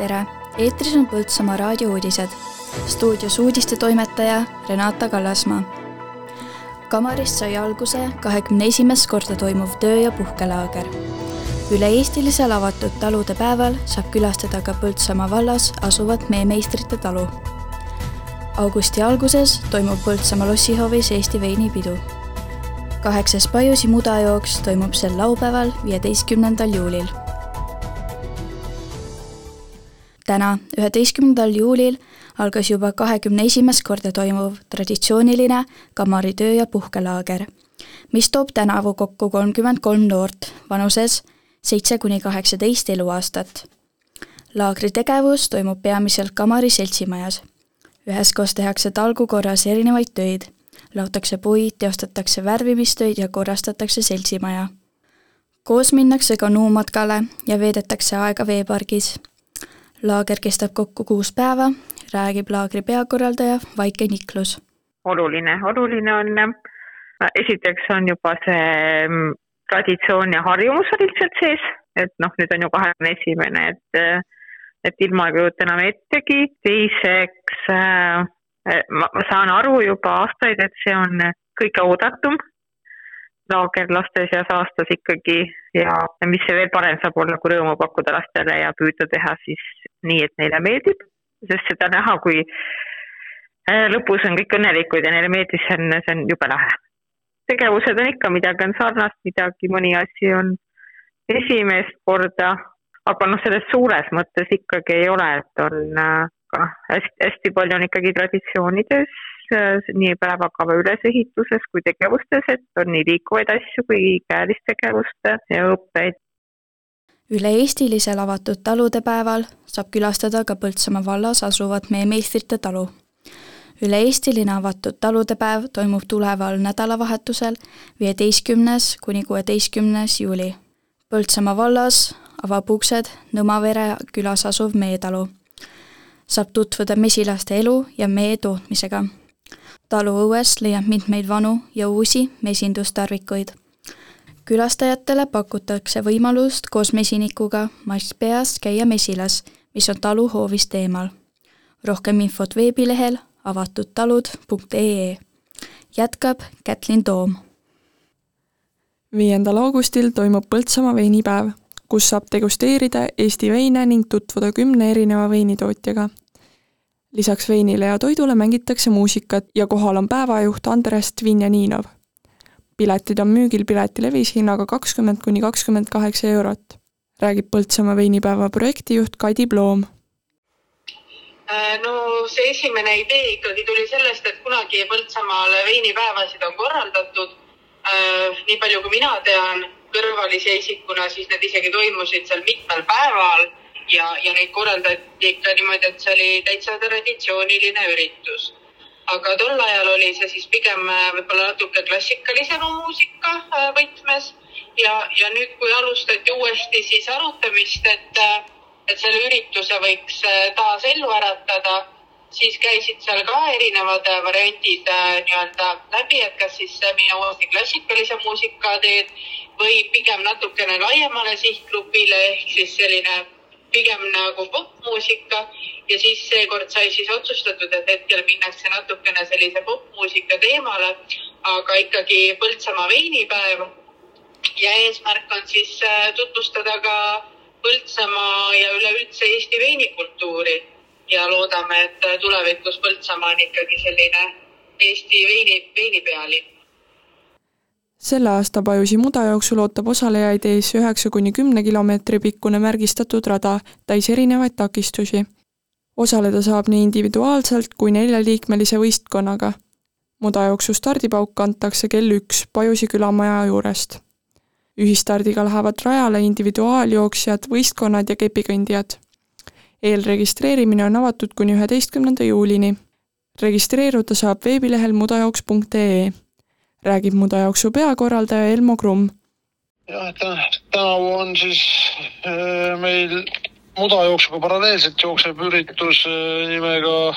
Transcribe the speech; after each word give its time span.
tere, 0.00 0.20
eetris 0.56 0.94
on 0.96 1.06
Põltsamaa 1.06 1.56
raadiouudised. 1.60 2.32
stuudios 2.86 3.38
uudistetoimetaja 3.38 4.42
Renata 4.68 5.08
Kallasmaa. 5.08 5.62
kamarist 6.88 7.38
sai 7.38 7.56
alguse 7.56 7.98
kahekümne 8.22 8.66
esimest 8.66 9.06
korda 9.10 9.36
toimuv 9.36 9.68
töö- 9.84 10.02
ja 10.02 10.12
puhkelaager. 10.12 10.86
üle-eestilisel 11.70 12.50
avatud 12.50 12.96
talude 13.00 13.34
päeval 13.34 13.74
saab 13.84 14.06
külastada 14.10 14.62
ka 14.62 14.74
Põltsamaa 14.80 15.30
vallas 15.30 15.72
asuvat 15.82 16.28
meemeistrite 16.28 16.96
talu. 16.96 17.28
augusti 18.56 19.02
alguses 19.02 19.60
toimub 19.70 19.98
Põltsamaa 20.04 20.48
lossihoovis 20.48 21.10
Eesti 21.12 21.40
veinipidu 21.40 21.98
kaheksas 23.02 23.48
Pajusi 23.48 23.88
mudajooks 23.88 24.60
toimub 24.60 24.92
sel 24.92 25.18
laupäeval, 25.18 25.72
viieteistkümnendal 25.84 26.74
juulil 26.74 27.08
täna, 30.30 30.58
üheteistkümnendal 30.78 31.54
juulil 31.56 31.96
algas 32.38 32.70
juba 32.70 32.92
kahekümne 32.96 33.44
esimest 33.48 33.82
korda 33.86 34.12
toimuv 34.14 34.60
traditsiooniline 34.70 35.64
kamaritöö 35.94 36.52
ja 36.54 36.66
puhkelaager, 36.66 37.46
mis 38.12 38.30
toob 38.30 38.54
tänavu 38.54 38.94
kokku 38.94 39.30
kolmkümmend 39.30 39.82
kolm 39.82 40.06
noort 40.08 40.52
vanuses 40.70 41.22
seitse 41.62 41.98
kuni 41.98 42.20
kaheksateist 42.20 42.90
eluaastat. 42.90 43.64
laagri 44.54 44.90
tegevus 44.90 45.48
toimub 45.48 45.82
peamiselt 45.82 46.30
Kamari 46.34 46.70
seltsimajas. 46.70 47.42
üheskoos 48.06 48.54
tehakse 48.54 48.90
talgu 48.90 49.26
korras 49.26 49.66
erinevaid 49.66 50.12
töid, 50.14 50.42
laotakse 50.94 51.38
puid, 51.38 51.74
teostatakse 51.78 52.44
värvimistöid 52.44 53.18
ja 53.18 53.28
korrastatakse 53.28 54.02
seltsimaja 54.02 54.68
koos 55.64 55.92
minnakse 55.92 56.36
kanuumatkale 56.36 57.24
ja 57.46 57.58
veedetakse 57.58 58.16
aega 58.16 58.46
veepargis 58.46 59.20
laager 60.02 60.40
kestab 60.42 60.72
kokku 60.74 61.04
kuus 61.04 61.32
päeva, 61.36 61.70
räägib 62.14 62.50
laagri 62.50 62.82
peakorraldaja 62.82 63.58
Vaike 63.78 64.08
Niklus. 64.10 64.58
oluline, 65.04 65.60
oluline 65.64 66.14
on, 66.14 66.54
esiteks 67.42 67.86
on 67.94 68.08
juba 68.08 68.34
see 68.44 69.08
mm, 69.08 69.32
traditsioon 69.72 70.32
ja 70.36 70.42
harjumus 70.42 70.92
on 70.92 71.02
lihtsalt 71.04 71.40
sees, 71.40 71.64
et 71.96 72.12
noh, 72.18 72.32
nüüd 72.38 72.52
on 72.56 72.66
ju 72.66 72.70
kahekümne 72.76 73.14
esimene, 73.16 73.68
et 73.72 74.02
et 74.88 75.02
ilma 75.04 75.26
ei 75.28 75.32
kujuta 75.36 75.64
enam 75.66 75.80
ettegi, 75.84 76.38
teiseks 76.64 77.66
äh, 77.72 78.24
ma, 78.88 79.08
ma 79.14 79.24
saan 79.28 79.52
aru 79.52 79.80
juba 79.84 80.14
aastaid, 80.22 80.62
et 80.64 80.84
see 80.84 80.96
on 80.96 81.20
kõige 81.60 81.84
oodatum 81.84 82.38
laager 83.52 83.90
laste 83.92 84.26
seas 84.32 84.50
aastas 84.54 84.92
ikkagi 84.94 85.38
ja, 85.74 85.94
ja 86.20 86.28
mis 86.30 86.42
see 86.46 86.56
veel 86.56 86.70
parem 86.72 86.98
saab 87.02 87.18
olla, 87.22 87.38
kui 87.42 87.52
rõõmu 87.54 87.76
pakkuda 87.80 88.14
lastele 88.18 88.60
ja 88.62 88.72
püüda 88.78 89.08
teha 89.10 89.34
siis 89.44 89.64
nii, 90.06 90.24
et 90.26 90.34
neile 90.42 90.60
meeldib, 90.64 91.04
sest 91.50 91.72
seda 91.72 91.90
näha, 91.92 92.16
kui 92.24 92.40
äh, 92.40 93.86
lõpus 93.94 94.24
on 94.28 94.38
kõik 94.38 94.56
õnnelikud 94.58 95.06
ja 95.06 95.14
neile 95.14 95.30
meeldis, 95.32 95.62
see 95.66 95.78
on, 95.78 95.94
see 96.06 96.16
on 96.16 96.26
jube 96.30 96.50
lahe. 96.52 96.72
tegevused 97.50 97.98
on 97.98 98.10
ikka, 98.12 98.30
midagi 98.30 98.66
on 98.68 98.76
sarnast, 98.78 99.18
midagi, 99.26 99.70
mõni 99.74 99.94
asi 99.98 100.34
on 100.34 100.52
esimest 101.30 101.96
korda, 102.06 102.52
aga 103.10 103.30
noh, 103.30 103.40
selles 103.42 103.66
suures 103.72 104.12
mõttes 104.14 104.52
ikkagi 104.54 105.00
ei 105.00 105.08
ole, 105.10 105.26
et 105.40 105.64
on 105.64 105.98
äh, 106.04 106.70
hästi, 106.92 107.16
hästi 107.24 107.54
palju 107.56 107.78
on 107.78 107.88
ikkagi 107.88 108.14
traditsioonides 108.18 109.20
Äh, 109.50 109.82
nii 109.98 110.14
päevakava 110.22 110.76
ülesehituses 110.78 111.64
kui 111.74 111.82
tegevustes, 111.82 112.44
et 112.52 112.78
on 112.78 112.92
nii 112.94 113.02
liikuvaid 113.08 113.48
asju 113.50 113.82
kui 113.88 114.02
käelist 114.30 114.62
tegevust 114.70 115.30
ja 115.50 115.64
õppeid. 115.72 116.20
Üle-eestilisel 117.30 118.18
avatud 118.18 118.58
talude 118.64 119.00
päeval 119.00 119.44
saab 119.66 119.90
külastada 119.94 120.44
ka 120.44 120.56
Põltsamaa 120.56 121.04
vallas 121.04 121.42
asuvat 121.42 121.90
meemeistrite 121.90 122.58
talu. 122.58 122.88
üle-eestiline 123.82 124.52
avatud 124.52 124.98
talude 125.00 125.34
päev 125.34 125.64
toimub 125.72 126.02
tuleval 126.08 126.58
nädalavahetusel, 126.58 127.54
viieteistkümnes 128.00 128.96
kuni 129.00 129.22
kuueteistkümnes 129.22 130.20
juuli. 130.20 130.54
Põltsamaa 131.10 131.56
vallas 131.56 132.14
avab 132.42 132.70
uksed 132.70 133.08
Nõmavere 133.32 133.96
külas 134.12 134.46
asuv 134.46 134.74
meetalu 134.74 135.28
saab 136.30 136.52
tutvuda 136.52 136.96
mesilaste 136.96 137.58
elu 137.58 137.86
ja 137.98 138.08
mee 138.08 138.36
tootmisega 138.36 139.04
taluõuest 139.90 140.62
leiab 140.62 140.86
mitmeid 140.86 141.26
vanu 141.28 141.58
ja 141.74 141.88
uusi 141.88 142.28
mesindustarvikuid. 142.42 143.59
Külastajatele 144.50 145.26
pakutakse 145.30 146.00
võimalust 146.02 146.66
koos 146.74 146.90
mesinikuga 146.92 147.68
mask 147.86 148.18
peas 148.18 148.56
käia 148.58 148.86
mesilas, 148.86 149.44
mis 149.74 149.86
on 149.92 150.00
talu 150.00 150.26
hoovist 150.28 150.74
eemal. 150.74 151.08
rohkem 151.84 152.20
infot 152.20 152.56
veebilehel 152.56 153.18
avatudtalud.ee. 153.44 155.18
jätkab 155.96 156.40
Kätlin 156.64 157.04
Toom. 157.04 157.34
viiendal 159.16 159.56
augustil 159.56 160.10
toimub 160.10 160.44
Põltsamaa 160.50 160.94
veinipäev, 160.94 161.50
kus 161.88 162.08
saab 162.08 162.26
degusteerida 162.32 163.06
Eesti 163.18 163.50
veine 163.50 163.86
ning 163.86 164.04
tutvuda 164.08 164.52
kümne 164.52 164.90
erineva 164.90 165.30
veinitootjaga 165.30 166.08
lisaks 167.12 167.48
veinile 167.48 167.84
ja 167.84 167.98
toidule 167.98 168.34
mängitakse 168.34 168.90
muusikat 168.90 169.44
ja 169.54 169.66
kohal 169.66 169.96
on 169.96 170.08
päevajuht 170.08 170.66
Andres 170.66 171.12
Dvinjaninov. 171.22 171.99
Piletid 172.80 173.20
on 173.22 173.32
müügil 173.36 173.66
piletilevis 173.68 174.34
hinnaga 174.36 174.66
kakskümmend 174.66 175.20
kuni 175.24 175.44
kakskümmend 175.44 175.92
kaheksa 175.92 176.28
eurot, 176.34 176.78
räägib 177.22 177.50
Põltsamaa 177.52 177.96
veinipäeva 177.98 178.48
projektijuht 178.56 179.18
Kadi 179.20 179.46
Ploom 179.46 179.84
äh, 181.50 181.76
no 181.84 181.94
see 182.28 182.50
esimene 182.54 182.96
idee 183.02 183.34
ikkagi 183.34 183.66
tuli 183.68 183.86
sellest, 183.90 184.26
et 184.26 184.40
kunagi 184.44 184.86
Põltsamaal 184.92 185.54
veinipäevasid 185.66 186.48
on 186.48 186.56
korraldatud. 186.62 187.36
Äh, 187.90 188.40
nii 188.48 188.58
palju, 188.62 188.82
kui 188.84 188.96
mina 188.96 189.12
tean 189.24 189.64
kõrvalise 189.94 190.58
isikuna, 190.60 191.08
siis 191.10 191.28
need 191.30 191.44
isegi 191.48 191.72
toimusid 191.74 192.28
seal 192.28 192.44
mitmel 192.46 192.84
päeval 192.88 193.46
ja, 193.90 194.06
ja 194.24 194.32
neid 194.36 194.52
korraldati 194.54 195.32
ikka 195.34 195.54
niimoodi, 195.58 195.90
et 195.90 196.04
see 196.04 196.14
oli 196.14 196.30
täitsa 196.46 196.78
traditsiooniline 196.82 197.86
üritus. 197.94 198.50
Aga 199.14 199.36
tol 199.36 199.60
ajal 199.66 199.88
oli 199.94 200.10
see 200.18 200.28
siis 200.34 200.46
pigem 200.52 200.88
äh, 200.88 201.06
võib-olla 201.16 201.50
natuke 201.50 201.82
klassikalisema 201.88 202.68
muusika 202.78 203.32
äh, 203.40 203.70
võtmes. 203.78 204.34
Ja, 204.78 204.92
ja 205.18 205.30
nüüd, 205.34 205.56
kui 205.60 205.72
alustati 205.76 206.32
uuesti 206.32 206.82
siis 206.86 207.08
arutamist, 207.10 207.86
et, 207.86 208.20
äh, 208.26 208.36
et 208.88 209.00
selle 209.00 209.24
ürituse 209.26 209.80
võiks 209.82 210.20
taas 210.58 210.86
ellu 210.92 211.10
äratada, 211.16 211.80
siis 212.34 212.58
käisid 212.62 213.02
seal 213.02 213.24
ka 213.26 213.40
erinevad 213.56 214.06
variandid 214.26 214.86
nii-öelda 215.26 215.72
läbi, 215.96 216.22
et 216.22 216.38
kas 216.38 216.56
siis 216.60 216.78
minna 216.94 217.18
uuesti 217.18 217.50
klassikalise 217.50 218.18
muusika 218.24 218.76
teed 218.84 219.10
või 219.60 219.82
pigem 219.94 220.22
natukene 220.26 220.78
laiemale 220.78 221.36
sihtgrupile 221.36 222.22
ehk 222.30 222.46
siis 222.54 222.76
selline 222.78 223.18
pigem 223.72 224.02
nagu 224.12 224.46
popmuusika. 224.52 225.40
Ja 225.88 225.98
siis 225.98 226.22
seekord 226.28 226.70
sai 226.70 226.90
siis 226.90 227.10
otsustatud, 227.10 227.72
et 227.74 227.88
hetkel 227.90 228.22
minnakse 228.26 228.68
natukene 228.70 229.24
sellise 229.26 229.62
popmuusika 229.66 230.38
teemale, 230.38 230.90
aga 231.54 231.78
ikkagi 231.84 232.20
Põltsamaa 232.42 232.88
veinipäev. 232.88 233.66
ja 234.56 234.70
eesmärk 234.72 235.32
on 235.36 235.48
siis 235.48 235.82
äh, 235.82 236.14
tutvustada 236.14 236.78
ka 236.80 237.24
Põltsamaa 237.62 238.54
ja 238.54 238.70
üleüldse 238.72 239.24
Eesti 239.24 239.58
veinikultuuri. 239.58 240.62
Ja 241.10 241.26
loodame, 241.30 241.82
et 241.84 242.20
tulevikus 242.20 242.78
Põltsamaa 242.78 243.32
on 243.34 243.40
ikkagi 243.40 243.82
selline 243.82 244.24
Eesti 244.80 245.26
veini, 245.26 245.72
veinipealinn 245.76 246.59
selle 248.00 248.30
aasta 248.30 248.62
Pajusi 248.62 248.96
mudajooksul 248.96 249.58
ootab 249.58 249.88
osalejaid 249.92 250.44
ees 250.48 250.72
üheksa 250.74 251.10
kuni 251.10 251.32
kümne 251.32 251.62
kilomeetri 251.62 252.20
pikkune 252.20 252.58
märgistatud 252.58 253.26
rada 253.26 253.58
täis 253.86 254.08
erinevaid 254.10 254.56
takistusi. 254.56 255.24
osaleda 255.96 256.42
saab 256.42 256.68
nii 256.68 256.82
individuaalselt 256.82 257.74
kui 257.78 257.90
neljaliikmelise 257.90 258.78
võistkonnaga. 258.78 259.52
mudajooksu 260.20 260.74
stardipauk 260.74 261.40
antakse 261.40 261.88
kell 261.88 262.16
üks 262.16 262.46
Pajusi 262.52 262.86
külamaja 262.86 263.44
juurest. 263.46 263.98
ühistardiga 264.78 265.44
lähevad 265.44 265.84
rajale 265.84 266.20
individuaaljooksjad, 266.20 267.50
võistkonnad 267.50 268.08
ja 268.08 268.16
kepikõndijad. 268.16 268.96
eelregistreerimine 269.82 270.84
on 270.84 270.96
avatud 270.96 271.34
kuni 271.36 271.52
üheteistkümnenda 271.52 272.24
juulini. 272.24 272.76
registreeruda 273.42 274.14
saab 274.14 274.44
veebilehel 274.44 274.92
mudajooks.ee 274.92 276.12
räägib 276.82 277.14
mudajooksu 277.14 277.70
peakorraldaja 277.70 278.52
Elmo 278.52 278.76
Krumm. 278.76 279.08
jah, 279.88 280.14
tänavu 280.70 281.14
on 281.18 281.36
siis 281.36 281.62
äh, 282.26 282.80
meil 282.80 283.24
mudajooksuga 283.78 284.40
paralleelselt 284.40 285.02
jookseb 285.02 285.40
üritus 285.40 286.04
äh, 286.06 286.48
nimega 286.48 287.14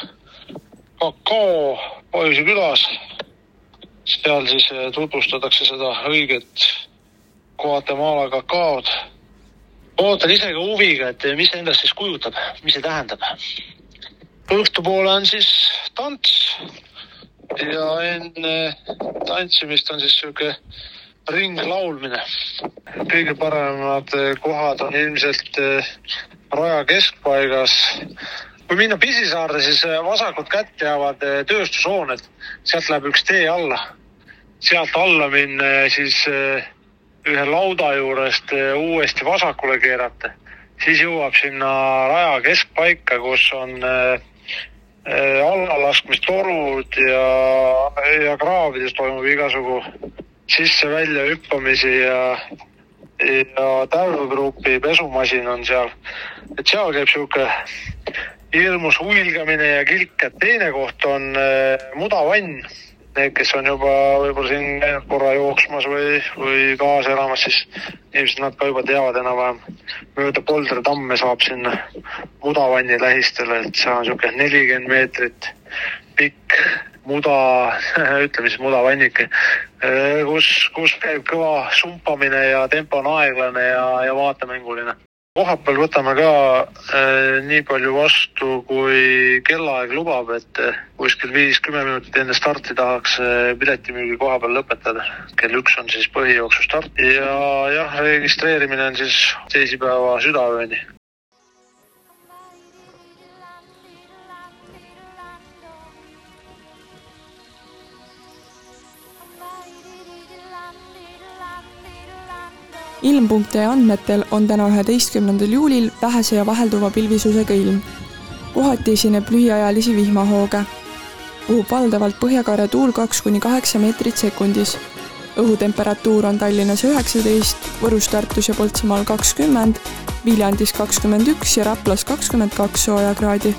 Kakao 1.00 1.80
Pajusi 2.12 2.44
külas. 2.44 2.88
seal 4.06 4.48
siis 4.48 4.68
äh, 4.72 4.92
tutvustatakse 4.92 5.66
seda 5.66 5.96
õiget 6.12 6.68
Guatemala 7.58 8.30
kakaod 8.30 8.90
ootan 9.98 10.32
ise 10.32 10.52
ka 10.52 10.60
huviga, 10.60 11.10
et 11.10 11.24
mis 11.38 11.52
see 11.52 11.62
endast 11.62 11.86
siis 11.86 11.94
kujutab, 11.94 12.36
mis 12.64 12.74
see 12.76 12.84
tähendab. 12.84 13.22
õhtupoole 14.52 15.10
on 15.10 15.26
siis 15.26 15.48
tants 15.96 16.58
ja 17.62 17.88
enne 18.02 18.74
tantsimist 19.28 19.92
on 19.92 20.00
siis 20.00 20.16
sihuke 20.20 20.56
ringlaulmine. 21.32 22.20
kõige 23.12 23.36
paremad 23.40 24.12
kohad 24.42 24.82
on 24.82 24.96
ilmselt 24.96 25.60
eh, 25.62 25.92
raja 26.52 26.86
keskpaigas. 26.86 27.74
kui 28.68 28.78
minna 28.78 28.98
Pisisaarde, 28.98 29.62
siis 29.62 29.84
eh, 29.86 30.00
vasakut 30.04 30.50
kätt 30.50 30.82
jäävad 30.82 31.24
eh, 31.24 31.46
tööstushooned, 31.46 32.24
sealt 32.64 32.90
läheb 32.90 33.12
üks 33.14 33.24
tee 33.24 33.48
alla. 33.48 33.80
sealt 34.60 34.96
alla 34.96 35.28
minna 35.30 35.90
siis 35.92 36.24
ühe 37.28 37.46
lauda 37.46 37.94
juurest 37.96 38.52
uuesti 38.76 39.26
vasakule 39.26 39.80
keerata, 39.80 40.32
siis 40.84 41.02
jõuab 41.04 41.36
sinna 41.36 41.72
raja 42.08 42.40
keskpaika, 42.42 43.20
kus 43.20 43.50
on 43.54 43.76
allalaskmistorud 45.04 46.96
ja, 47.10 47.24
ja 48.24 48.38
kraavides 48.40 48.94
toimub 48.96 49.26
igasugu 49.28 49.82
sisse-välja 50.48 51.26
hüppamisi 51.28 51.92
ja, 52.00 52.38
ja 53.20 53.68
tärvgrupi 53.92 54.80
pesumasin 54.80 55.48
on 55.48 55.66
seal. 55.66 55.92
et 56.58 56.68
seal 56.68 56.94
käib 56.94 57.10
sihuke 57.12 57.48
hirmus 58.54 59.00
huilgamine 59.02 59.68
ja 59.68 59.86
kilk, 59.86 60.16
et 60.24 60.36
teine 60.40 60.72
koht 60.72 61.06
on 61.10 61.34
äh, 61.36 61.88
mudavann. 61.96 62.62
Need, 63.14 63.34
kes 63.38 63.52
on 63.54 63.68
juba 63.70 63.90
võib-olla 64.24 64.50
siin 64.50 64.80
käinud 64.82 65.04
korra 65.12 65.34
jooksmas 65.38 65.86
või, 65.86 66.16
või 66.34 66.62
kaasa 66.82 67.12
elamas, 67.14 67.44
siis 67.46 67.60
ilmselt 68.14 68.42
nad 68.42 68.56
ka 68.58 68.70
juba 68.72 68.82
teavad 68.88 69.20
enam-vähem. 69.22 69.60
mööda 70.18 70.42
Poldre 70.42 70.82
tamme 70.82 71.18
saab 71.22 71.46
sinna 71.46 71.76
mudavanni 72.42 72.98
lähistele, 73.02 73.60
et 73.68 73.78
see 73.78 73.92
on 73.92 74.02
niisugune 74.02 74.42
nelikümmend 74.42 74.90
meetrit 74.90 75.52
pikk 76.18 76.58
muda, 77.06 77.38
ütleme 78.26 78.50
siis 78.50 78.60
mudavannike, 78.64 79.30
kus, 80.26 80.50
kus 80.76 80.98
käib 81.04 81.26
kõva 81.30 81.70
sumpamine 81.78 82.46
ja 82.50 82.68
tempo 82.72 83.04
on 83.04 83.14
aeglane 83.14 83.68
ja, 83.70 83.88
ja 84.10 84.16
vaatemänguline. 84.18 84.98
Kohapeal 85.38 85.80
võtame 85.82 86.12
ka 86.14 86.26
äh, 86.62 87.40
nii 87.48 87.64
palju 87.66 87.96
vastu, 87.96 88.50
kui 88.70 89.40
kellaaeg 89.48 89.96
lubab, 89.98 90.30
et 90.36 90.62
kuskil 91.02 91.34
viis-kümme 91.34 91.82
minutit 91.88 92.20
enne 92.22 92.38
starti 92.38 92.78
tahaks 92.78 93.18
piletimüügi 93.64 94.20
koha 94.22 94.38
peal 94.44 94.54
lõpetada. 94.60 95.10
kell 95.42 95.58
üks 95.58 95.80
on 95.82 95.90
siis 95.90 96.06
põhijooksu 96.14 96.70
start 96.70 97.02
ja 97.02 97.38
jah, 97.74 98.02
registreerimine 98.06 98.92
on 98.92 99.00
siis 99.02 99.24
teisipäeva 99.56 100.20
südaööni 100.22 100.84
ilm.ee 113.04 113.66
andmetel 113.66 114.24
on 114.32 114.48
täna, 114.48 114.68
üheteistkümnendal 114.72 115.52
juulil 115.52 115.90
vähese 116.02 116.36
ja 116.36 116.46
vahelduva 116.46 116.90
pilvisusega 116.90 117.54
ilm. 117.54 117.82
kohati 118.54 118.94
esineb 118.94 119.30
lühiajalisi 119.30 119.96
vihmahooge. 119.96 120.64
puhub 121.48 121.72
valdavalt 121.72 122.16
põhjakaare 122.20 122.68
tuul 122.68 122.92
kaks 122.92 123.22
kuni 123.22 123.40
kaheksa 123.40 123.80
meetrit 123.80 124.18
sekundis. 124.18 124.78
õhutemperatuur 125.38 126.26
on 126.26 126.38
Tallinnas 126.38 126.84
üheksateist, 126.84 127.58
Võrus, 127.82 128.10
Tartus 128.12 128.48
ja 128.48 128.56
Põltsamaal 128.56 129.04
kakskümmend, 129.06 129.80
Viljandis 130.26 130.74
kakskümmend 130.74 131.28
üks 131.28 131.58
ja 131.58 131.64
Raplas 131.64 132.06
kakskümmend 132.06 132.54
kaks 132.56 132.86
sooja 132.86 133.16
kraadi 133.16 133.56